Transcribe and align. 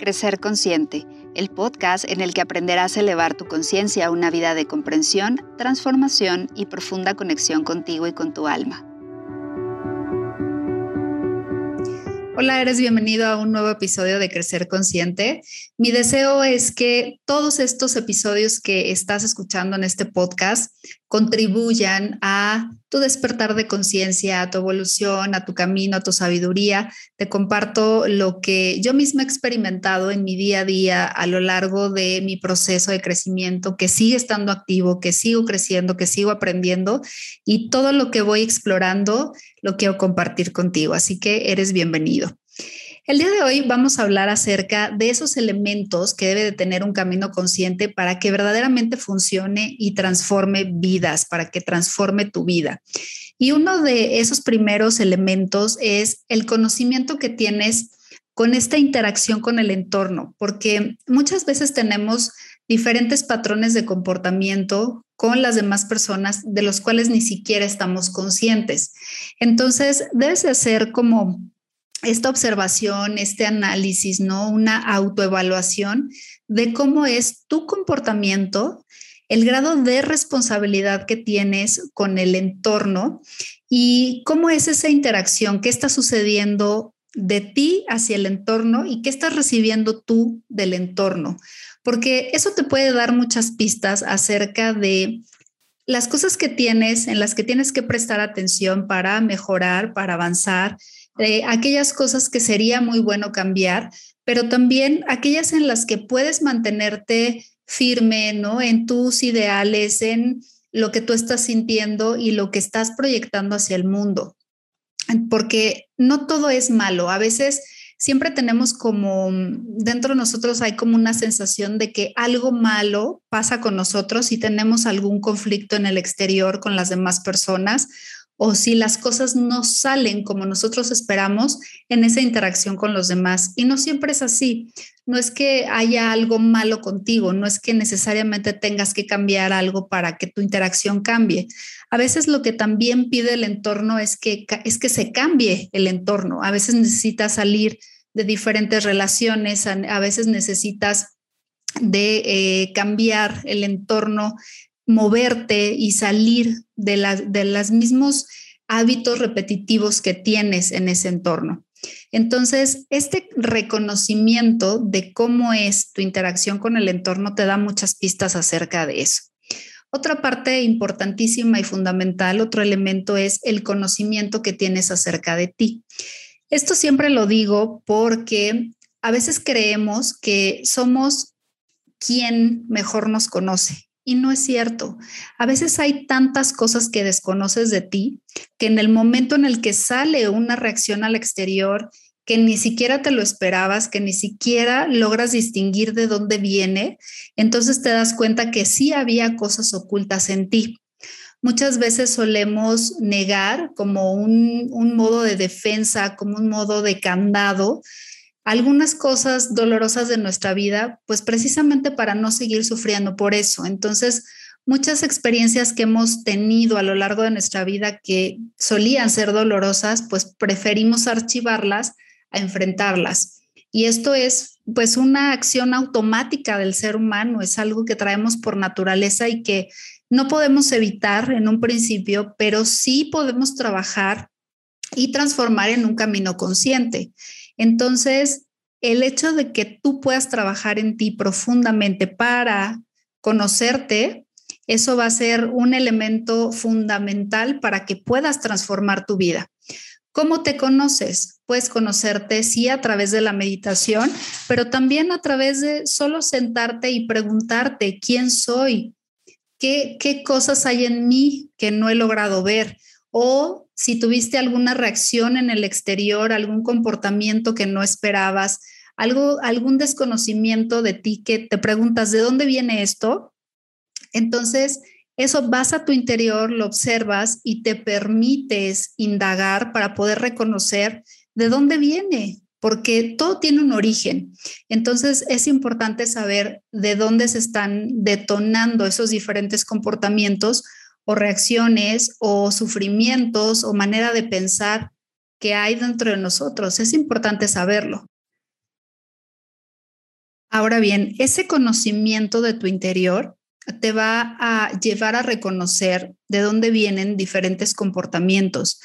Crecer 0.00 0.40
Consciente, 0.40 1.06
el 1.34 1.50
podcast 1.50 2.06
en 2.08 2.22
el 2.22 2.32
que 2.32 2.40
aprenderás 2.40 2.96
a 2.96 3.00
elevar 3.00 3.36
tu 3.36 3.44
conciencia 3.44 4.06
a 4.06 4.10
una 4.10 4.30
vida 4.30 4.54
de 4.54 4.64
comprensión, 4.64 5.42
transformación 5.58 6.48
y 6.56 6.64
profunda 6.64 7.12
conexión 7.12 7.64
contigo 7.64 8.06
y 8.06 8.14
con 8.14 8.32
tu 8.32 8.48
alma. 8.48 8.86
Hola, 12.34 12.62
eres 12.62 12.78
bienvenido 12.78 13.26
a 13.26 13.36
un 13.36 13.52
nuevo 13.52 13.68
episodio 13.68 14.18
de 14.18 14.30
Crecer 14.30 14.68
Consciente. 14.68 15.42
Mi 15.76 15.90
deseo 15.90 16.42
es 16.42 16.74
que 16.74 17.18
todos 17.26 17.60
estos 17.60 17.94
episodios 17.96 18.60
que 18.60 18.92
estás 18.92 19.22
escuchando 19.22 19.76
en 19.76 19.84
este 19.84 20.06
podcast 20.06 20.74
contribuyan 21.10 22.20
a 22.22 22.70
tu 22.88 22.98
despertar 22.98 23.56
de 23.56 23.66
conciencia, 23.66 24.42
a 24.42 24.50
tu 24.50 24.58
evolución, 24.58 25.34
a 25.34 25.44
tu 25.44 25.54
camino, 25.54 25.96
a 25.96 26.02
tu 26.02 26.12
sabiduría. 26.12 26.92
Te 27.16 27.28
comparto 27.28 28.06
lo 28.06 28.40
que 28.40 28.80
yo 28.80 28.94
misma 28.94 29.22
he 29.22 29.24
experimentado 29.24 30.12
en 30.12 30.22
mi 30.22 30.36
día 30.36 30.60
a 30.60 30.64
día 30.64 31.04
a 31.06 31.26
lo 31.26 31.40
largo 31.40 31.90
de 31.90 32.20
mi 32.24 32.36
proceso 32.36 32.92
de 32.92 33.00
crecimiento, 33.00 33.76
que 33.76 33.88
sigue 33.88 34.14
estando 34.14 34.52
activo, 34.52 35.00
que 35.00 35.12
sigo 35.12 35.44
creciendo, 35.44 35.96
que 35.96 36.06
sigo 36.06 36.30
aprendiendo 36.30 37.02
y 37.44 37.70
todo 37.70 37.90
lo 37.90 38.12
que 38.12 38.22
voy 38.22 38.42
explorando 38.42 39.32
lo 39.62 39.76
quiero 39.76 39.98
compartir 39.98 40.52
contigo. 40.52 40.94
Así 40.94 41.18
que 41.18 41.50
eres 41.50 41.72
bienvenido. 41.72 42.36
El 43.10 43.18
día 43.18 43.28
de 43.28 43.42
hoy 43.42 43.62
vamos 43.62 43.98
a 43.98 44.02
hablar 44.02 44.28
acerca 44.28 44.92
de 44.96 45.10
esos 45.10 45.36
elementos 45.36 46.14
que 46.14 46.28
debe 46.28 46.44
de 46.44 46.52
tener 46.52 46.84
un 46.84 46.92
camino 46.92 47.32
consciente 47.32 47.88
para 47.88 48.20
que 48.20 48.30
verdaderamente 48.30 48.96
funcione 48.96 49.74
y 49.80 49.94
transforme 49.94 50.70
vidas, 50.72 51.24
para 51.24 51.50
que 51.50 51.60
transforme 51.60 52.26
tu 52.26 52.44
vida. 52.44 52.82
Y 53.36 53.50
uno 53.50 53.82
de 53.82 54.20
esos 54.20 54.42
primeros 54.42 55.00
elementos 55.00 55.76
es 55.80 56.22
el 56.28 56.46
conocimiento 56.46 57.18
que 57.18 57.30
tienes 57.30 57.90
con 58.32 58.54
esta 58.54 58.78
interacción 58.78 59.40
con 59.40 59.58
el 59.58 59.72
entorno, 59.72 60.36
porque 60.38 60.96
muchas 61.08 61.44
veces 61.44 61.74
tenemos 61.74 62.30
diferentes 62.68 63.24
patrones 63.24 63.74
de 63.74 63.84
comportamiento 63.84 65.04
con 65.16 65.42
las 65.42 65.56
demás 65.56 65.86
personas 65.86 66.42
de 66.44 66.62
los 66.62 66.80
cuales 66.80 67.08
ni 67.08 67.22
siquiera 67.22 67.64
estamos 67.64 68.08
conscientes. 68.10 68.92
Entonces, 69.40 70.04
debes 70.12 70.44
de 70.44 70.50
hacer 70.50 70.92
como 70.92 71.50
esta 72.02 72.30
observación, 72.30 73.18
este 73.18 73.46
análisis, 73.46 74.20
¿no? 74.20 74.48
Una 74.48 74.78
autoevaluación 74.78 76.10
de 76.48 76.72
cómo 76.72 77.06
es 77.06 77.44
tu 77.46 77.66
comportamiento, 77.66 78.84
el 79.28 79.44
grado 79.44 79.76
de 79.76 80.02
responsabilidad 80.02 81.06
que 81.06 81.16
tienes 81.16 81.90
con 81.94 82.18
el 82.18 82.34
entorno 82.34 83.22
y 83.68 84.22
cómo 84.26 84.50
es 84.50 84.66
esa 84.66 84.88
interacción, 84.88 85.60
qué 85.60 85.68
está 85.68 85.88
sucediendo 85.88 86.94
de 87.14 87.40
ti 87.40 87.84
hacia 87.88 88.16
el 88.16 88.26
entorno 88.26 88.86
y 88.86 89.02
qué 89.02 89.10
estás 89.10 89.34
recibiendo 89.34 90.00
tú 90.00 90.42
del 90.48 90.74
entorno, 90.74 91.36
porque 91.82 92.30
eso 92.32 92.50
te 92.52 92.64
puede 92.64 92.92
dar 92.92 93.12
muchas 93.12 93.52
pistas 93.52 94.02
acerca 94.02 94.72
de 94.72 95.20
las 95.86 96.06
cosas 96.06 96.36
que 96.36 96.48
tienes, 96.48 97.08
en 97.08 97.18
las 97.18 97.34
que 97.34 97.42
tienes 97.42 97.72
que 97.72 97.82
prestar 97.82 98.20
atención 98.20 98.86
para 98.86 99.20
mejorar, 99.20 99.92
para 99.92 100.14
avanzar, 100.14 100.76
aquellas 101.46 101.92
cosas 101.92 102.28
que 102.28 102.40
sería 102.40 102.80
muy 102.80 103.00
bueno 103.00 103.32
cambiar, 103.32 103.90
pero 104.24 104.48
también 104.48 105.04
aquellas 105.08 105.52
en 105.52 105.66
las 105.66 105.86
que 105.86 105.98
puedes 105.98 106.42
mantenerte 106.42 107.44
firme, 107.66 108.32
¿no? 108.32 108.60
En 108.60 108.86
tus 108.86 109.22
ideales, 109.22 110.02
en 110.02 110.42
lo 110.72 110.92
que 110.92 111.00
tú 111.00 111.12
estás 111.12 111.42
sintiendo 111.42 112.16
y 112.16 112.30
lo 112.32 112.50
que 112.50 112.58
estás 112.58 112.92
proyectando 112.96 113.56
hacia 113.56 113.76
el 113.76 113.84
mundo. 113.84 114.36
Porque 115.28 115.88
no 115.96 116.26
todo 116.26 116.50
es 116.50 116.70
malo. 116.70 117.10
A 117.10 117.18
veces 117.18 117.62
siempre 117.98 118.30
tenemos 118.30 118.72
como, 118.72 119.28
dentro 119.30 120.14
de 120.14 120.18
nosotros 120.18 120.62
hay 120.62 120.74
como 120.74 120.96
una 120.96 121.12
sensación 121.12 121.78
de 121.78 121.92
que 121.92 122.12
algo 122.16 122.50
malo 122.50 123.22
pasa 123.28 123.60
con 123.60 123.76
nosotros 123.76 124.32
y 124.32 124.38
tenemos 124.38 124.86
algún 124.86 125.20
conflicto 125.20 125.76
en 125.76 125.86
el 125.86 125.98
exterior 125.98 126.60
con 126.60 126.76
las 126.76 126.88
demás 126.88 127.20
personas 127.20 127.88
o 128.42 128.54
si 128.54 128.74
las 128.74 128.96
cosas 128.96 129.36
no 129.36 129.62
salen 129.64 130.24
como 130.24 130.46
nosotros 130.46 130.90
esperamos 130.90 131.58
en 131.90 132.04
esa 132.04 132.22
interacción 132.22 132.74
con 132.76 132.94
los 132.94 133.06
demás. 133.06 133.52
Y 133.54 133.66
no 133.66 133.76
siempre 133.76 134.12
es 134.12 134.22
así. 134.22 134.72
No 135.04 135.18
es 135.18 135.30
que 135.30 135.66
haya 135.66 136.10
algo 136.10 136.38
malo 136.38 136.80
contigo, 136.80 137.34
no 137.34 137.46
es 137.46 137.60
que 137.60 137.74
necesariamente 137.74 138.54
tengas 138.54 138.94
que 138.94 139.04
cambiar 139.04 139.52
algo 139.52 139.88
para 139.88 140.16
que 140.16 140.26
tu 140.26 140.40
interacción 140.40 141.02
cambie. 141.02 141.48
A 141.90 141.98
veces 141.98 142.28
lo 142.28 142.40
que 142.40 142.54
también 142.54 143.10
pide 143.10 143.34
el 143.34 143.44
entorno 143.44 143.98
es 143.98 144.16
que, 144.16 144.46
es 144.64 144.78
que 144.78 144.88
se 144.88 145.12
cambie 145.12 145.68
el 145.72 145.86
entorno. 145.86 146.42
A 146.42 146.50
veces 146.50 146.74
necesitas 146.74 147.34
salir 147.34 147.78
de 148.14 148.24
diferentes 148.24 148.84
relaciones, 148.84 149.66
a, 149.66 149.98
veces 149.98 150.28
necesitas 150.28 151.18
de 151.78 152.22
eh, 152.24 152.72
cambiar 152.72 153.42
el 153.44 153.64
entorno 153.64 154.34
moverte 154.90 155.72
y 155.72 155.92
salir 155.92 156.64
de, 156.76 157.24
de 157.26 157.44
los 157.44 157.70
mismos 157.70 158.26
hábitos 158.68 159.18
repetitivos 159.18 160.00
que 160.00 160.14
tienes 160.14 160.72
en 160.72 160.88
ese 160.88 161.08
entorno. 161.08 161.64
Entonces, 162.12 162.86
este 162.90 163.28
reconocimiento 163.36 164.78
de 164.78 165.12
cómo 165.12 165.52
es 165.52 165.92
tu 165.92 166.02
interacción 166.02 166.58
con 166.58 166.76
el 166.76 166.88
entorno 166.88 167.34
te 167.34 167.46
da 167.46 167.56
muchas 167.56 167.94
pistas 167.94 168.36
acerca 168.36 168.86
de 168.86 169.00
eso. 169.00 169.22
Otra 169.90 170.22
parte 170.22 170.62
importantísima 170.62 171.58
y 171.58 171.64
fundamental, 171.64 172.40
otro 172.40 172.62
elemento 172.62 173.16
es 173.16 173.40
el 173.42 173.62
conocimiento 173.62 174.42
que 174.42 174.52
tienes 174.52 174.90
acerca 174.90 175.34
de 175.34 175.48
ti. 175.48 175.82
Esto 176.48 176.74
siempre 176.74 177.10
lo 177.10 177.26
digo 177.26 177.82
porque 177.86 178.70
a 179.02 179.10
veces 179.10 179.40
creemos 179.40 180.16
que 180.16 180.60
somos 180.64 181.34
quien 181.98 182.64
mejor 182.68 183.08
nos 183.08 183.26
conoce 183.26 183.89
y 184.10 184.16
no 184.16 184.32
es 184.32 184.40
cierto. 184.40 184.98
A 185.38 185.46
veces 185.46 185.78
hay 185.78 186.04
tantas 186.08 186.52
cosas 186.52 186.88
que 186.88 187.04
desconoces 187.04 187.70
de 187.70 187.80
ti 187.80 188.20
que 188.58 188.66
en 188.66 188.80
el 188.80 188.88
momento 188.88 189.36
en 189.36 189.44
el 189.44 189.60
que 189.60 189.72
sale 189.72 190.28
una 190.28 190.56
reacción 190.56 191.04
al 191.04 191.14
exterior 191.14 191.90
que 192.24 192.36
ni 192.36 192.56
siquiera 192.56 193.02
te 193.02 193.12
lo 193.12 193.22
esperabas, 193.22 193.86
que 193.86 194.00
ni 194.00 194.12
siquiera 194.12 194.88
logras 194.88 195.30
distinguir 195.30 195.94
de 195.94 196.08
dónde 196.08 196.38
viene, 196.38 196.98
entonces 197.36 197.82
te 197.82 197.90
das 197.90 198.12
cuenta 198.14 198.50
que 198.50 198.64
sí 198.64 198.92
había 198.92 199.36
cosas 199.36 199.74
ocultas 199.74 200.28
en 200.28 200.50
ti. 200.50 200.80
Muchas 201.40 201.78
veces 201.78 202.10
solemos 202.10 202.96
negar 203.00 203.70
como 203.76 204.14
un, 204.14 204.96
modo 204.96 205.22
de 205.22 205.36
defensa, 205.36 206.16
como 206.16 206.36
un 206.36 206.48
modo 206.48 206.82
de 206.82 206.98
candado, 206.98 207.80
algunas 208.44 208.94
cosas 208.94 209.54
dolorosas 209.54 210.08
de 210.08 210.18
nuestra 210.18 210.54
vida, 210.54 211.00
pues 211.06 211.22
precisamente 211.22 211.90
para 211.90 212.14
no 212.14 212.30
seguir 212.30 212.64
sufriendo 212.64 213.16
por 213.16 213.34
eso. 213.34 213.66
Entonces, 213.66 214.24
muchas 214.66 215.02
experiencias 215.02 215.72
que 215.72 215.82
hemos 215.82 216.24
tenido 216.24 216.78
a 216.78 216.82
lo 216.82 216.94
largo 216.94 217.22
de 217.22 217.30
nuestra 217.30 217.64
vida 217.64 217.98
que 218.02 218.38
solían 218.58 219.10
ser 219.10 219.32
dolorosas, 219.32 220.04
pues 220.08 220.34
preferimos 220.38 221.06
archivarlas 221.06 221.92
a 222.30 222.38
enfrentarlas. 222.38 223.40
Y 223.72 223.84
esto 223.84 224.14
es 224.14 224.58
pues 224.74 224.96
una 224.96 225.32
acción 225.32 225.74
automática 225.74 226.58
del 226.58 226.74
ser 226.74 226.96
humano, 226.96 227.40
es 227.40 227.58
algo 227.58 227.84
que 227.84 227.96
traemos 227.96 228.36
por 228.36 228.56
naturaleza 228.56 229.28
y 229.28 229.42
que 229.42 229.68
no 230.08 230.28
podemos 230.28 230.72
evitar 230.72 231.32
en 231.32 231.48
un 231.48 231.60
principio, 231.60 232.34
pero 232.36 232.64
sí 232.64 233.08
podemos 233.12 233.54
trabajar 233.54 234.28
y 234.96 235.12
transformar 235.12 235.70
en 235.70 235.84
un 235.84 235.94
camino 235.94 236.36
consciente. 236.36 237.12
Entonces, 237.60 238.46
el 238.80 239.02
hecho 239.02 239.34
de 239.34 239.52
que 239.52 239.66
tú 239.82 240.00
puedas 240.00 240.30
trabajar 240.30 240.78
en 240.78 240.96
ti 240.96 241.10
profundamente 241.10 242.06
para 242.06 242.80
conocerte, 243.20 244.24
eso 244.66 244.96
va 244.96 245.04
a 245.04 245.10
ser 245.10 245.44
un 245.44 245.74
elemento 245.74 246.52
fundamental 246.52 247.60
para 247.60 247.84
que 247.84 247.96
puedas 247.96 248.40
transformar 248.40 249.04
tu 249.04 249.18
vida. 249.18 249.50
¿Cómo 250.12 250.42
te 250.42 250.56
conoces? 250.56 251.42
Puedes 251.44 251.68
conocerte, 251.68 252.42
sí, 252.44 252.70
a 252.70 252.80
través 252.80 253.10
de 253.10 253.20
la 253.20 253.34
meditación, 253.34 254.10
pero 254.48 254.70
también 254.70 255.12
a 255.12 255.20
través 255.20 255.60
de 255.60 255.86
solo 255.86 256.22
sentarte 256.22 256.90
y 256.90 257.06
preguntarte 257.06 258.00
quién 258.00 258.30
soy, 258.30 258.94
qué, 259.58 259.98
qué 260.00 260.22
cosas 260.22 260.64
hay 260.64 260.86
en 260.86 261.08
mí 261.08 261.50
que 261.58 261.70
no 261.72 261.90
he 261.90 261.94
logrado 261.94 262.42
ver 262.42 262.78
o 263.10 263.68
si 263.74 263.98
tuviste 263.98 264.38
alguna 264.38 264.74
reacción 264.74 265.36
en 265.36 265.50
el 265.50 265.64
exterior, 265.64 266.32
algún 266.32 266.62
comportamiento 266.62 267.54
que 267.54 267.66
no 267.66 267.82
esperabas, 267.82 268.60
algo, 268.96 269.38
algún 269.42 269.78
desconocimiento 269.78 270.82
de 270.82 270.94
ti 270.94 271.22
que 271.24 271.38
te 271.38 271.58
preguntas, 271.58 272.10
¿de 272.10 272.18
dónde 272.18 272.46
viene 272.46 272.82
esto? 272.82 273.32
Entonces, 274.12 274.80
eso 275.16 275.48
vas 275.48 275.72
a 275.72 275.84
tu 275.84 275.92
interior, 275.92 276.50
lo 276.50 276.66
observas 276.66 277.40
y 277.44 277.62
te 277.62 277.76
permites 277.76 278.94
indagar 278.96 279.72
para 279.72 279.94
poder 279.94 280.18
reconocer 280.18 281.04
de 281.34 281.48
dónde 281.48 281.78
viene, 281.78 282.40
porque 282.58 283.16
todo 283.18 283.38
tiene 283.38 283.60
un 283.60 283.72
origen. 283.72 284.32
Entonces 284.68 285.24
es 285.28 285.46
importante 285.46 286.06
saber 286.06 286.62
de 286.72 286.96
dónde 286.96 287.28
se 287.28 287.38
están 287.38 288.02
detonando 288.02 288.86
esos 288.86 289.10
diferentes 289.10 289.64
comportamientos 289.64 290.64
o 291.04 291.14
reacciones 291.14 292.16
o 292.18 292.50
sufrimientos 292.50 293.64
o 293.64 293.74
manera 293.74 294.12
de 294.12 294.22
pensar 294.22 294.92
que 295.40 295.54
hay 295.54 295.74
dentro 295.74 296.10
de 296.10 296.16
nosotros. 296.16 296.80
Es 296.80 296.92
importante 296.92 297.48
saberlo. 297.48 298.06
Ahora 300.50 300.80
bien, 300.80 301.14
ese 301.18 301.46
conocimiento 301.46 302.42
de 302.42 302.54
tu 302.54 302.66
interior 302.66 303.36
te 303.80 303.92
va 303.92 304.36
a 304.40 304.78
llevar 304.80 305.14
a 305.14 305.22
reconocer 305.22 306.14
de 306.28 306.40
dónde 306.40 306.70
vienen 306.70 307.16
diferentes 307.16 307.72
comportamientos, 307.72 308.80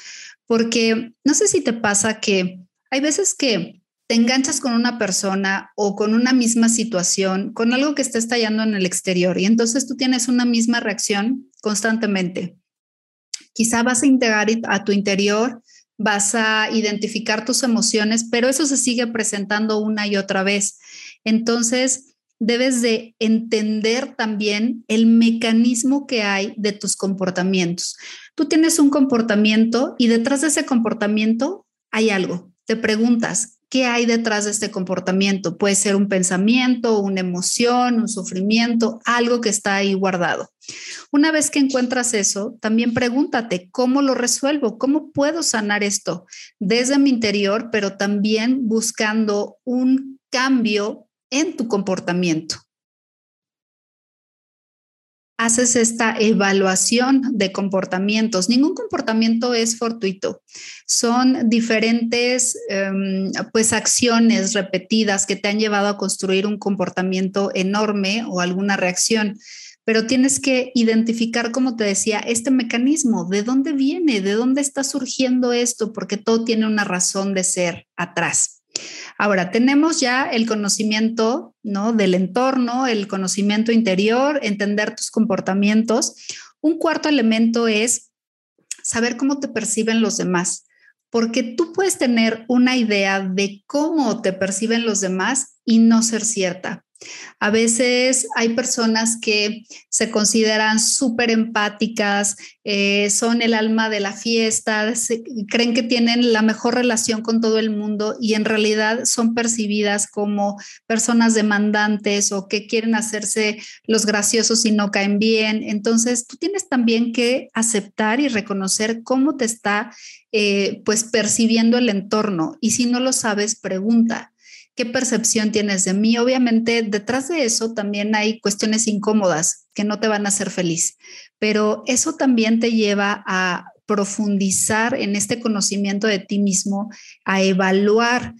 porque 0.46 1.12
no 1.24 1.34
sé 1.34 1.48
si 1.48 1.60
te 1.60 1.72
pasa 1.72 2.20
que 2.20 2.60
hay 2.90 3.00
veces 3.00 3.34
que 3.34 3.82
te 4.06 4.14
enganchas 4.14 4.60
con 4.60 4.72
una 4.72 4.98
persona 4.98 5.72
o 5.74 5.96
con 5.96 6.14
una 6.14 6.32
misma 6.32 6.68
situación, 6.68 7.52
con 7.52 7.72
algo 7.72 7.94
que 7.94 8.02
está 8.02 8.18
estallando 8.18 8.62
en 8.62 8.74
el 8.74 8.86
exterior 8.86 9.38
y 9.38 9.46
entonces 9.46 9.86
tú 9.86 9.96
tienes 9.96 10.28
una 10.28 10.44
misma 10.44 10.80
reacción 10.80 11.50
constantemente. 11.60 12.56
Quizá 13.52 13.82
vas 13.82 14.02
a 14.02 14.06
integrar 14.06 14.48
a 14.68 14.84
tu 14.84 14.92
interior, 14.92 15.62
vas 15.98 16.34
a 16.34 16.70
identificar 16.70 17.44
tus 17.44 17.62
emociones, 17.62 18.26
pero 18.30 18.48
eso 18.48 18.66
se 18.66 18.76
sigue 18.76 19.06
presentando 19.06 19.78
una 19.78 20.06
y 20.06 20.16
otra 20.16 20.42
vez. 20.42 20.78
Entonces, 21.24 22.16
debes 22.38 22.82
de 22.82 23.16
entender 23.18 24.14
también 24.14 24.84
el 24.88 25.06
mecanismo 25.06 26.06
que 26.06 26.22
hay 26.22 26.54
de 26.58 26.72
tus 26.72 26.96
comportamientos. 26.96 27.96
Tú 28.34 28.44
tienes 28.44 28.78
un 28.78 28.90
comportamiento 28.90 29.94
y 29.98 30.08
detrás 30.08 30.42
de 30.42 30.48
ese 30.48 30.66
comportamiento 30.66 31.66
hay 31.90 32.10
algo. 32.10 32.52
Te 32.66 32.76
preguntas, 32.76 33.55
¿Qué 33.68 33.84
hay 33.84 34.06
detrás 34.06 34.44
de 34.44 34.52
este 34.52 34.70
comportamiento? 34.70 35.58
Puede 35.58 35.74
ser 35.74 35.96
un 35.96 36.08
pensamiento, 36.08 37.00
una 37.00 37.20
emoción, 37.20 38.00
un 38.00 38.08
sufrimiento, 38.08 39.00
algo 39.04 39.40
que 39.40 39.48
está 39.48 39.76
ahí 39.76 39.94
guardado. 39.94 40.50
Una 41.10 41.32
vez 41.32 41.50
que 41.50 41.58
encuentras 41.58 42.14
eso, 42.14 42.56
también 42.60 42.94
pregúntate, 42.94 43.68
¿cómo 43.72 44.02
lo 44.02 44.14
resuelvo? 44.14 44.78
¿Cómo 44.78 45.10
puedo 45.10 45.42
sanar 45.42 45.82
esto 45.82 46.26
desde 46.60 46.98
mi 46.98 47.10
interior, 47.10 47.70
pero 47.72 47.96
también 47.96 48.68
buscando 48.68 49.56
un 49.64 50.20
cambio 50.30 51.08
en 51.30 51.56
tu 51.56 51.66
comportamiento? 51.66 52.65
Haces 55.38 55.76
esta 55.76 56.16
evaluación 56.18 57.22
de 57.32 57.52
comportamientos. 57.52 58.48
Ningún 58.48 58.74
comportamiento 58.74 59.54
es 59.54 59.76
fortuito. 59.78 60.42
Son 60.86 61.48
diferentes 61.48 62.56
em, 62.68 63.30
pues 63.52 63.72
acciones 63.72 64.54
repetidas 64.54 65.26
que 65.26 65.36
te 65.36 65.48
han 65.48 65.58
llevado 65.58 65.88
a 65.88 65.98
construir 65.98 66.46
un 66.46 66.58
comportamiento 66.58 67.50
enorme 67.54 68.24
o 68.26 68.40
alguna 68.40 68.76
reacción. 68.76 69.38
Pero 69.84 70.06
tienes 70.06 70.40
que 70.40 70.72
identificar, 70.74 71.52
como 71.52 71.76
te 71.76 71.84
decía, 71.84 72.18
este 72.18 72.50
mecanismo, 72.50 73.26
de 73.26 73.42
dónde 73.42 73.72
viene, 73.72 74.20
de 74.20 74.32
dónde 74.32 74.60
está 74.60 74.82
surgiendo 74.82 75.52
esto, 75.52 75.92
porque 75.92 76.16
todo 76.16 76.44
tiene 76.44 76.66
una 76.66 76.82
razón 76.82 77.34
de 77.34 77.44
ser 77.44 77.86
atrás. 77.94 78.55
Ahora, 79.18 79.50
tenemos 79.50 80.00
ya 80.00 80.24
el 80.24 80.46
conocimiento 80.46 81.54
¿no? 81.62 81.92
del 81.92 82.14
entorno, 82.14 82.86
el 82.86 83.08
conocimiento 83.08 83.72
interior, 83.72 84.40
entender 84.42 84.94
tus 84.94 85.10
comportamientos. 85.10 86.14
Un 86.60 86.78
cuarto 86.78 87.08
elemento 87.08 87.68
es 87.68 88.10
saber 88.82 89.16
cómo 89.16 89.40
te 89.40 89.48
perciben 89.48 90.00
los 90.00 90.16
demás, 90.16 90.66
porque 91.10 91.42
tú 91.42 91.72
puedes 91.72 91.98
tener 91.98 92.44
una 92.48 92.76
idea 92.76 93.20
de 93.20 93.64
cómo 93.66 94.22
te 94.22 94.32
perciben 94.32 94.84
los 94.84 95.00
demás 95.00 95.58
y 95.64 95.78
no 95.78 96.02
ser 96.02 96.24
cierta. 96.24 96.85
A 97.38 97.50
veces 97.50 98.26
hay 98.34 98.50
personas 98.50 99.18
que 99.20 99.64
se 99.88 100.10
consideran 100.10 100.80
súper 100.80 101.30
empáticas, 101.30 102.36
eh, 102.64 103.10
son 103.10 103.42
el 103.42 103.54
alma 103.54 103.90
de 103.90 104.00
la 104.00 104.12
fiesta, 104.12 104.92
creen 105.48 105.74
que 105.74 105.82
tienen 105.82 106.32
la 106.32 106.42
mejor 106.42 106.74
relación 106.74 107.22
con 107.22 107.40
todo 107.40 107.58
el 107.58 107.70
mundo 107.70 108.16
y 108.20 108.34
en 108.34 108.44
realidad 108.44 109.04
son 109.04 109.34
percibidas 109.34 110.06
como 110.06 110.56
personas 110.86 111.34
demandantes 111.34 112.32
o 112.32 112.48
que 112.48 112.66
quieren 112.66 112.94
hacerse 112.94 113.58
los 113.84 114.06
graciosos 114.06 114.64
y 114.64 114.72
no 114.72 114.90
caen 114.90 115.18
bien. 115.18 115.62
Entonces, 115.62 116.26
tú 116.26 116.36
tienes 116.36 116.68
también 116.68 117.12
que 117.12 117.48
aceptar 117.52 118.20
y 118.20 118.28
reconocer 118.28 119.02
cómo 119.02 119.36
te 119.36 119.44
está 119.44 119.94
eh, 120.32 120.82
pues 120.84 121.04
percibiendo 121.04 121.78
el 121.78 121.88
entorno 121.88 122.56
y 122.60 122.72
si 122.72 122.86
no 122.86 123.00
lo 123.00 123.12
sabes, 123.12 123.56
pregunta 123.56 124.32
¿Qué 124.76 124.84
percepción 124.84 125.52
tienes 125.52 125.84
de 125.84 125.94
mí? 125.94 126.18
Obviamente, 126.18 126.82
detrás 126.82 127.28
de 127.28 127.44
eso 127.44 127.72
también 127.72 128.14
hay 128.14 128.40
cuestiones 128.40 128.86
incómodas 128.86 129.68
que 129.74 129.84
no 129.84 129.98
te 129.98 130.06
van 130.06 130.26
a 130.26 130.28
hacer 130.28 130.50
feliz, 130.50 130.98
pero 131.38 131.82
eso 131.86 132.16
también 132.16 132.60
te 132.60 132.70
lleva 132.72 133.24
a 133.26 133.72
profundizar 133.86 134.94
en 134.94 135.16
este 135.16 135.40
conocimiento 135.40 136.06
de 136.06 136.18
ti 136.18 136.38
mismo, 136.38 136.90
a 137.24 137.40
evaluar 137.42 138.34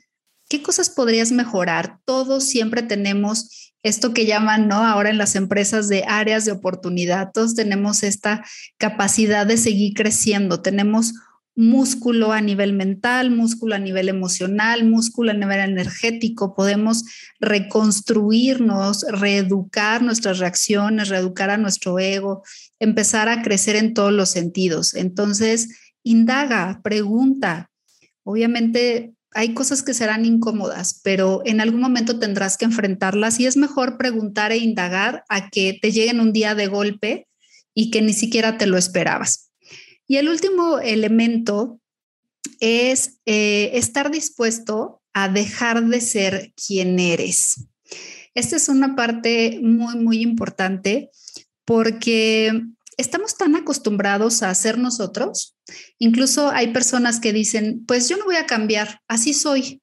qué 0.48 0.62
cosas 0.62 0.90
podrías 0.90 1.32
mejorar. 1.32 2.00
Todos 2.04 2.44
siempre 2.44 2.82
tenemos 2.82 3.72
esto 3.82 4.12
que 4.12 4.26
llaman, 4.26 4.68
¿no? 4.68 4.84
Ahora 4.84 5.10
en 5.10 5.18
las 5.18 5.36
empresas 5.36 5.88
de 5.88 6.04
áreas 6.06 6.44
de 6.44 6.52
oportunidad, 6.52 7.30
todos 7.32 7.54
tenemos 7.54 8.02
esta 8.02 8.44
capacidad 8.76 9.46
de 9.46 9.56
seguir 9.56 9.94
creciendo, 9.94 10.60
tenemos 10.60 11.14
músculo 11.56 12.32
a 12.32 12.42
nivel 12.42 12.74
mental, 12.74 13.30
músculo 13.30 13.74
a 13.74 13.78
nivel 13.78 14.10
emocional, 14.10 14.84
músculo 14.84 15.30
a 15.30 15.34
nivel 15.34 15.60
energético. 15.60 16.54
Podemos 16.54 17.04
reconstruirnos, 17.40 19.06
reeducar 19.08 20.02
nuestras 20.02 20.38
reacciones, 20.38 21.08
reeducar 21.08 21.48
a 21.48 21.56
nuestro 21.56 21.98
ego, 21.98 22.42
empezar 22.78 23.30
a 23.30 23.42
crecer 23.42 23.74
en 23.74 23.94
todos 23.94 24.12
los 24.12 24.28
sentidos. 24.28 24.94
Entonces, 24.94 25.68
indaga, 26.02 26.80
pregunta. 26.84 27.70
Obviamente 28.22 29.14
hay 29.32 29.54
cosas 29.54 29.82
que 29.82 29.94
serán 29.94 30.26
incómodas, 30.26 31.00
pero 31.02 31.42
en 31.46 31.60
algún 31.60 31.80
momento 31.80 32.18
tendrás 32.18 32.58
que 32.58 32.66
enfrentarlas 32.66 33.40
y 33.40 33.46
es 33.46 33.56
mejor 33.56 33.96
preguntar 33.96 34.52
e 34.52 34.58
indagar 34.58 35.24
a 35.28 35.48
que 35.48 35.78
te 35.80 35.90
lleguen 35.90 36.20
un 36.20 36.32
día 36.32 36.54
de 36.54 36.66
golpe 36.66 37.28
y 37.74 37.90
que 37.90 38.02
ni 38.02 38.12
siquiera 38.12 38.58
te 38.58 38.66
lo 38.66 38.76
esperabas. 38.76 39.45
Y 40.06 40.16
el 40.16 40.28
último 40.28 40.78
elemento 40.78 41.80
es 42.60 43.18
eh, 43.26 43.70
estar 43.74 44.10
dispuesto 44.10 45.02
a 45.12 45.28
dejar 45.28 45.84
de 45.86 46.00
ser 46.00 46.52
quien 46.54 46.98
eres. 46.98 47.66
Esta 48.34 48.56
es 48.56 48.68
una 48.68 48.94
parte 48.94 49.60
muy, 49.62 49.96
muy 49.96 50.20
importante 50.20 51.10
porque 51.64 52.52
estamos 52.96 53.36
tan 53.36 53.56
acostumbrados 53.56 54.42
a 54.42 54.54
ser 54.54 54.78
nosotros. 54.78 55.56
Incluso 55.98 56.50
hay 56.50 56.72
personas 56.72 57.20
que 57.20 57.32
dicen, 57.32 57.84
pues 57.86 58.08
yo 58.08 58.16
no 58.16 58.24
voy 58.24 58.36
a 58.36 58.46
cambiar, 58.46 59.00
así 59.08 59.34
soy, 59.34 59.82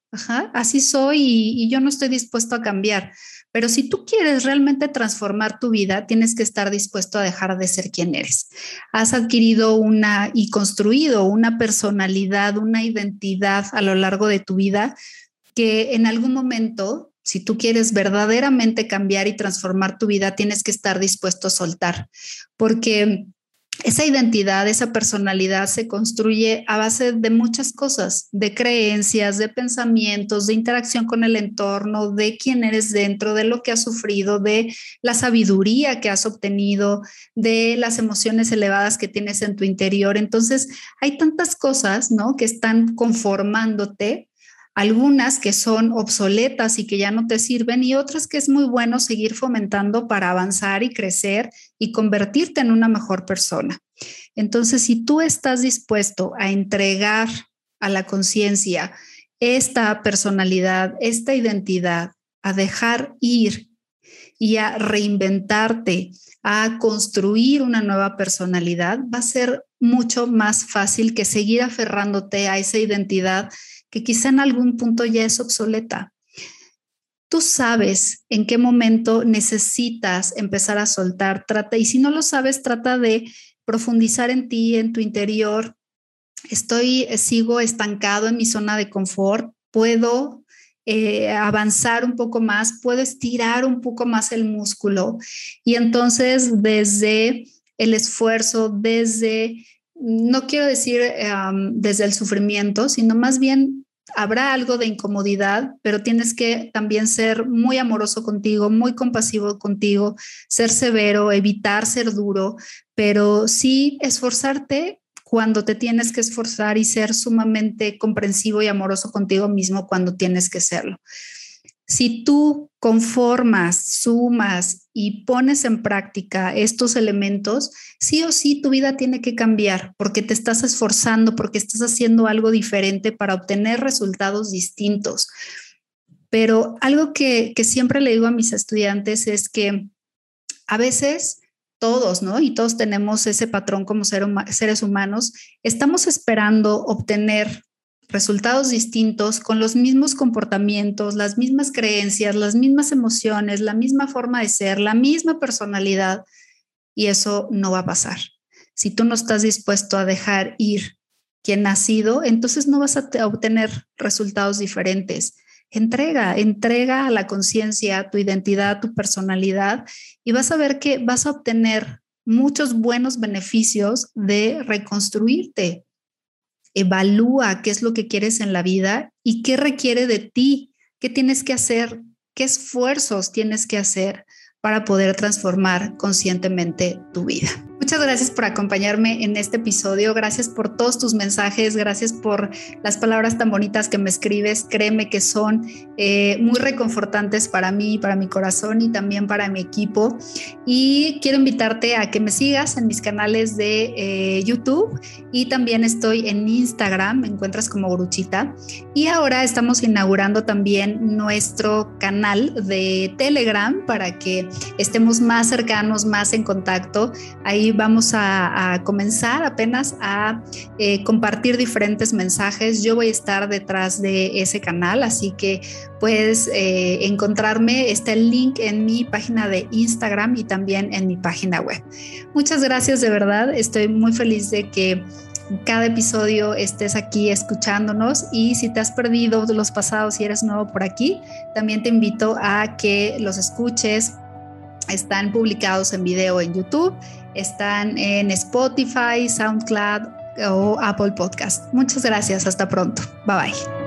así 0.53 0.81
soy 0.81 1.19
y 1.19 1.69
yo 1.69 1.79
no 1.79 1.89
estoy 1.89 2.09
dispuesto 2.09 2.55
a 2.55 2.61
cambiar. 2.61 3.11
Pero 3.51 3.69
si 3.69 3.87
tú 3.87 4.03
quieres 4.05 4.43
realmente 4.43 4.87
transformar 4.87 5.59
tu 5.59 5.69
vida, 5.69 6.07
tienes 6.07 6.33
que 6.33 6.41
estar 6.41 6.71
dispuesto 6.71 7.19
a 7.19 7.21
dejar 7.21 7.57
de 7.57 7.67
ser 7.67 7.91
quien 7.91 8.15
eres. 8.15 8.49
Has 8.91 9.13
adquirido 9.13 9.75
una 9.75 10.31
y 10.33 10.49
construido 10.49 11.25
una 11.25 11.59
personalidad, 11.59 12.57
una 12.57 12.83
identidad 12.83 13.67
a 13.71 13.81
lo 13.81 13.93
largo 13.93 14.27
de 14.27 14.39
tu 14.39 14.55
vida 14.55 14.95
que 15.53 15.93
en 15.93 16.07
algún 16.07 16.33
momento, 16.33 17.11
si 17.23 17.39
tú 17.39 17.59
quieres 17.59 17.93
verdaderamente 17.93 18.87
cambiar 18.87 19.27
y 19.27 19.35
transformar 19.35 19.99
tu 19.99 20.07
vida, 20.07 20.35
tienes 20.35 20.63
que 20.63 20.71
estar 20.71 20.99
dispuesto 20.99 21.47
a 21.47 21.51
soltar, 21.51 22.09
porque 22.57 23.27
esa 23.83 24.05
identidad, 24.05 24.67
esa 24.67 24.93
personalidad 24.93 25.67
se 25.67 25.87
construye 25.87 26.63
a 26.67 26.77
base 26.77 27.11
de 27.11 27.29
muchas 27.29 27.73
cosas, 27.73 28.29
de 28.31 28.53
creencias, 28.53 29.37
de 29.37 29.49
pensamientos, 29.49 30.47
de 30.47 30.53
interacción 30.53 31.05
con 31.05 31.23
el 31.23 31.35
entorno, 31.35 32.11
de 32.11 32.37
quién 32.37 32.63
eres 32.63 32.91
dentro, 32.91 33.33
de 33.33 33.43
lo 33.43 33.61
que 33.61 33.71
has 33.71 33.83
sufrido, 33.83 34.39
de 34.39 34.73
la 35.01 35.13
sabiduría 35.13 35.99
que 35.99 36.09
has 36.09 36.25
obtenido, 36.25 37.01
de 37.35 37.75
las 37.77 37.99
emociones 37.99 38.51
elevadas 38.51 38.97
que 38.97 39.07
tienes 39.07 39.41
en 39.41 39.55
tu 39.55 39.63
interior. 39.63 40.17
Entonces, 40.17 40.69
hay 41.01 41.17
tantas 41.17 41.55
cosas, 41.55 42.11
¿no? 42.11 42.35
Que 42.37 42.45
están 42.45 42.95
conformándote 42.95 44.29
algunas 44.75 45.39
que 45.39 45.53
son 45.53 45.91
obsoletas 45.91 46.79
y 46.79 46.87
que 46.87 46.97
ya 46.97 47.11
no 47.11 47.27
te 47.27 47.37
sirven 47.39 47.83
y 47.83 47.95
otras 47.95 48.27
que 48.27 48.37
es 48.37 48.49
muy 48.49 48.65
bueno 48.65 48.99
seguir 48.99 49.35
fomentando 49.35 50.07
para 50.07 50.31
avanzar 50.31 50.81
y 50.83 50.93
crecer 50.93 51.51
y 51.77 51.91
convertirte 51.91 52.61
en 52.61 52.71
una 52.71 52.87
mejor 52.87 53.25
persona. 53.25 53.79
Entonces, 54.35 54.81
si 54.81 55.05
tú 55.05 55.21
estás 55.21 55.61
dispuesto 55.61 56.33
a 56.39 56.49
entregar 56.49 57.29
a 57.79 57.89
la 57.89 58.05
conciencia 58.05 58.93
esta 59.39 60.01
personalidad, 60.01 60.95
esta 61.01 61.35
identidad, 61.35 62.11
a 62.41 62.53
dejar 62.53 63.15
ir 63.19 63.69
y 64.39 64.57
a 64.57 64.77
reinventarte, 64.77 66.11
a 66.41 66.77
construir 66.79 67.61
una 67.61 67.81
nueva 67.81 68.17
personalidad, 68.17 68.99
va 69.13 69.19
a 69.19 69.21
ser 69.21 69.63
mucho 69.79 70.27
más 70.27 70.65
fácil 70.65 71.13
que 71.13 71.25
seguir 71.25 71.61
aferrándote 71.61 72.47
a 72.47 72.57
esa 72.57 72.77
identidad 72.77 73.49
que 73.93 74.03
quizá 74.03 74.29
en 74.29 74.39
algún 74.39 74.75
punto 74.75 75.05
ya 75.05 75.23
es 75.23 75.39
obsoleta. 75.39 76.15
Tú 77.29 77.41
sabes 77.41 78.25
en 78.27 78.47
qué 78.47 78.57
momento 78.57 79.23
necesitas 79.23 80.33
empezar 80.35 80.79
a 80.79 80.87
soltar, 80.87 81.45
trata, 81.47 81.77
y 81.77 81.85
si 81.85 81.99
no 81.99 82.09
lo 82.09 82.23
sabes, 82.23 82.63
trata 82.63 82.97
de 82.97 83.31
profundizar 83.65 84.31
en 84.31 84.49
ti, 84.49 84.77
en 84.77 84.93
tu 84.93 84.99
interior. 84.99 85.77
Estoy, 86.49 87.05
sigo 87.17 87.59
estancado 87.59 88.27
en 88.27 88.37
mi 88.37 88.47
zona 88.47 88.77
de 88.77 88.89
confort, 88.89 89.53
puedo 89.69 90.43
eh, 90.87 91.29
avanzar 91.29 92.03
un 92.03 92.15
poco 92.15 92.41
más, 92.41 92.79
puedo 92.81 92.99
estirar 92.99 93.63
un 93.63 93.79
poco 93.79 94.07
más 94.07 94.31
el 94.31 94.45
músculo. 94.45 95.19
Y 95.63 95.75
entonces 95.75 96.63
desde 96.63 97.45
el 97.77 97.93
esfuerzo, 97.93 98.69
desde, 98.69 99.67
no 99.93 100.47
quiero 100.47 100.65
decir 100.65 100.99
desde 101.73 102.05
el 102.05 102.13
sufrimiento, 102.13 102.89
sino 102.89 103.13
más 103.13 103.37
bien 103.37 103.82
habrá 104.15 104.53
algo 104.53 104.77
de 104.77 104.85
incomodidad, 104.85 105.71
pero 105.81 106.03
tienes 106.03 106.33
que 106.33 106.69
también 106.73 107.07
ser 107.07 107.47
muy 107.47 107.77
amoroso 107.77 108.23
contigo, 108.23 108.69
muy 108.69 108.95
compasivo 108.95 109.59
contigo, 109.59 110.15
ser 110.47 110.69
severo, 110.69 111.31
evitar 111.31 111.85
ser 111.85 112.13
duro, 112.13 112.55
pero 112.95 113.47
sí 113.47 113.97
esforzarte 114.01 114.99
cuando 115.23 115.65
te 115.65 115.75
tienes 115.75 116.11
que 116.11 116.21
esforzar 116.21 116.77
y 116.77 116.85
ser 116.85 117.13
sumamente 117.13 117.97
comprensivo 117.97 118.61
y 118.61 118.67
amoroso 118.67 119.11
contigo 119.11 119.49
mismo 119.49 119.87
cuando 119.87 120.15
tienes 120.15 120.49
que 120.49 120.61
serlo. 120.61 120.97
Si 121.93 122.23
tú 122.23 122.71
conformas, 122.79 123.85
sumas 124.01 124.89
y 124.93 125.25
pones 125.25 125.63
en 125.63 125.83
práctica 125.83 126.51
estos 126.55 126.95
elementos, 126.95 127.69
sí 127.99 128.23
o 128.23 128.31
sí 128.31 128.63
tu 128.63 128.71
vida 128.71 128.97
tiene 128.97 129.21
que 129.21 129.35
cambiar 129.35 129.93
porque 129.95 130.23
te 130.23 130.33
estás 130.33 130.63
esforzando, 130.63 131.35
porque 131.35 131.59
estás 131.59 131.83
haciendo 131.83 132.25
algo 132.25 132.49
diferente 132.49 133.11
para 133.11 133.35
obtener 133.35 133.79
resultados 133.81 134.49
distintos. 134.49 135.27
Pero 136.31 136.77
algo 136.81 137.13
que, 137.13 137.53
que 137.55 137.63
siempre 137.63 138.01
le 138.01 138.09
digo 138.09 138.25
a 138.25 138.31
mis 138.31 138.53
estudiantes 138.53 139.27
es 139.27 139.47
que 139.47 139.87
a 140.65 140.77
veces 140.77 141.41
todos, 141.77 142.23
¿no? 142.23 142.39
Y 142.39 142.55
todos 142.55 142.75
tenemos 142.75 143.27
ese 143.27 143.45
patrón 143.45 143.85
como 143.85 144.03
seres 144.03 144.81
humanos, 144.81 145.31
estamos 145.61 146.07
esperando 146.07 146.83
obtener 146.85 147.61
resultados 148.13 148.69
distintos 148.69 149.39
con 149.39 149.59
los 149.59 149.75
mismos 149.75 150.13
comportamientos, 150.13 151.15
las 151.15 151.37
mismas 151.37 151.71
creencias, 151.71 152.35
las 152.35 152.53
mismas 152.53 152.91
emociones, 152.91 153.59
la 153.59 153.73
misma 153.73 154.07
forma 154.07 154.41
de 154.41 154.49
ser, 154.49 154.79
la 154.79 154.93
misma 154.93 155.39
personalidad, 155.39 156.23
y 156.95 157.07
eso 157.07 157.49
no 157.51 157.71
va 157.71 157.79
a 157.79 157.85
pasar. 157.85 158.19
Si 158.75 158.91
tú 158.91 159.03
no 159.03 159.15
estás 159.15 159.41
dispuesto 159.41 159.97
a 159.97 160.05
dejar 160.05 160.55
ir 160.59 160.97
quien 161.43 161.65
ha 161.65 161.75
sido, 161.75 162.23
entonces 162.23 162.67
no 162.67 162.79
vas 162.79 162.97
a 162.97 163.09
obtener 163.25 163.87
resultados 163.97 164.59
diferentes. 164.59 165.35
Entrega, 165.71 166.37
entrega 166.37 167.07
a 167.07 167.11
la 167.11 167.25
conciencia 167.25 168.11
tu 168.11 168.19
identidad, 168.19 168.79
tu 168.79 168.93
personalidad 168.93 169.85
y 170.23 170.33
vas 170.33 170.51
a 170.51 170.55
ver 170.55 170.77
que 170.77 170.99
vas 170.99 171.25
a 171.25 171.31
obtener 171.31 172.01
muchos 172.25 172.75
buenos 172.75 173.19
beneficios 173.19 174.11
de 174.13 174.61
reconstruirte. 174.61 175.83
Evalúa 176.73 177.61
qué 177.61 177.69
es 177.69 177.81
lo 177.81 177.93
que 177.93 178.07
quieres 178.07 178.39
en 178.39 178.53
la 178.53 178.63
vida 178.63 179.11
y 179.23 179.43
qué 179.43 179.57
requiere 179.57 180.07
de 180.07 180.19
ti, 180.19 180.73
qué 180.99 181.09
tienes 181.09 181.43
que 181.43 181.53
hacer, 181.53 182.01
qué 182.33 182.43
esfuerzos 182.43 183.31
tienes 183.31 183.67
que 183.67 183.77
hacer 183.77 184.25
para 184.61 184.85
poder 184.85 185.15
transformar 185.15 185.97
conscientemente 185.97 186.99
tu 187.13 187.25
vida. 187.25 187.49
Muchas 187.93 188.07
gracias 188.07 188.31
por 188.31 188.45
acompañarme 188.45 189.23
en 189.23 189.37
este 189.37 189.57
episodio. 189.57 190.15
Gracias 190.15 190.49
por 190.49 190.75
todos 190.75 190.97
tus 190.97 191.13
mensajes. 191.13 191.75
Gracias 191.75 192.11
por 192.11 192.49
las 192.83 192.97
palabras 192.97 193.37
tan 193.37 193.51
bonitas 193.51 193.87
que 193.87 193.99
me 193.99 194.09
escribes. 194.09 194.65
Créeme 194.67 195.11
que 195.11 195.21
son 195.21 195.67
eh, 195.97 196.39
muy 196.41 196.59
reconfortantes 196.59 197.47
para 197.47 197.71
mí, 197.71 197.99
para 197.99 198.15
mi 198.15 198.27
corazón 198.27 198.81
y 198.81 198.91
también 198.91 199.27
para 199.27 199.47
mi 199.47 199.59
equipo. 199.59 200.17
Y 200.65 201.19
quiero 201.21 201.37
invitarte 201.37 201.95
a 201.95 202.09
que 202.09 202.19
me 202.19 202.31
sigas 202.31 202.77
en 202.77 202.87
mis 202.87 202.99
canales 202.99 203.57
de 203.57 203.93
eh, 203.95 204.43
YouTube 204.43 204.99
y 205.31 205.45
también 205.45 205.83
estoy 205.83 206.27
en 206.29 206.47
Instagram. 206.47 207.19
Me 207.19 207.27
encuentras 207.27 207.69
como 207.69 207.89
Guruchita. 207.89 208.55
Y 208.95 209.05
ahora 209.05 209.43
estamos 209.43 209.83
inaugurando 209.83 210.45
también 210.45 211.15
nuestro 211.15 211.95
canal 211.99 212.55
de 212.55 213.13
Telegram 213.19 213.85
para 213.85 214.17
que 214.17 214.49
estemos 214.79 215.21
más 215.21 215.49
cercanos, 215.49 216.05
más 216.05 216.33
en 216.33 216.41
contacto. 216.41 217.13
Ahí 217.43 217.71
vamos 217.83 218.13
a, 218.13 218.81
comenzar 218.85 219.43
apenas 219.43 219.95
a 219.99 220.41
eh, 220.79 221.03
compartir 221.03 221.57
diferentes 221.57 222.13
mensajes. 222.13 222.81
Yo 222.81 222.95
voy 222.95 223.07
a 223.07 223.11
estar 223.11 223.49
detrás 223.49 224.01
de 224.01 224.41
ese 224.41 224.61
canal, 224.61 225.03
así 225.03 225.31
que 225.31 225.61
puedes 225.99 226.47
eh, 226.47 227.05
encontrarme. 227.05 227.91
Está 227.91 228.13
el 228.13 228.31
link 228.31 228.59
en 228.59 228.85
mi 228.85 229.03
página 229.03 229.49
de 229.49 229.67
Instagram 229.71 230.37
y 230.37 230.45
también 230.45 230.93
en 230.93 231.07
mi 231.07 231.17
página 231.17 231.59
web. 231.59 231.83
Muchas 232.33 232.63
gracias 232.63 233.01
de 233.01 233.09
verdad. 233.09 233.53
Estoy 233.53 233.89
muy 233.89 234.13
feliz 234.13 234.49
de 234.49 234.69
que 234.69 235.03
cada 235.65 235.85
episodio 235.85 236.53
estés 236.53 236.95
aquí 236.95 237.29
escuchándonos 237.29 238.27
y 238.31 238.55
si 238.55 238.69
te 238.71 238.79
has 238.79 238.91
perdido 238.91 239.45
los 239.45 239.71
pasados 239.71 240.21
y 240.21 240.23
eres 240.23 240.41
nuevo 240.41 240.67
por 240.67 240.83
aquí, 240.83 241.19
también 241.53 241.83
te 241.83 241.89
invito 241.89 242.37
a 242.41 242.77
que 242.77 243.17
los 243.19 243.37
escuches. 243.37 244.13
Están 244.89 245.31
publicados 245.31 245.93
en 245.93 246.03
video 246.03 246.41
en 246.41 246.53
YouTube 246.53 246.93
están 247.35 247.97
en 247.97 248.31
Spotify, 248.31 249.27
SoundCloud 249.27 250.07
o 250.47 250.77
Apple 250.81 251.11
Podcast. 251.11 251.71
Muchas 251.73 252.03
gracias. 252.03 252.47
Hasta 252.47 252.67
pronto. 252.67 253.03
Bye 253.25 253.51
bye. 253.51 253.82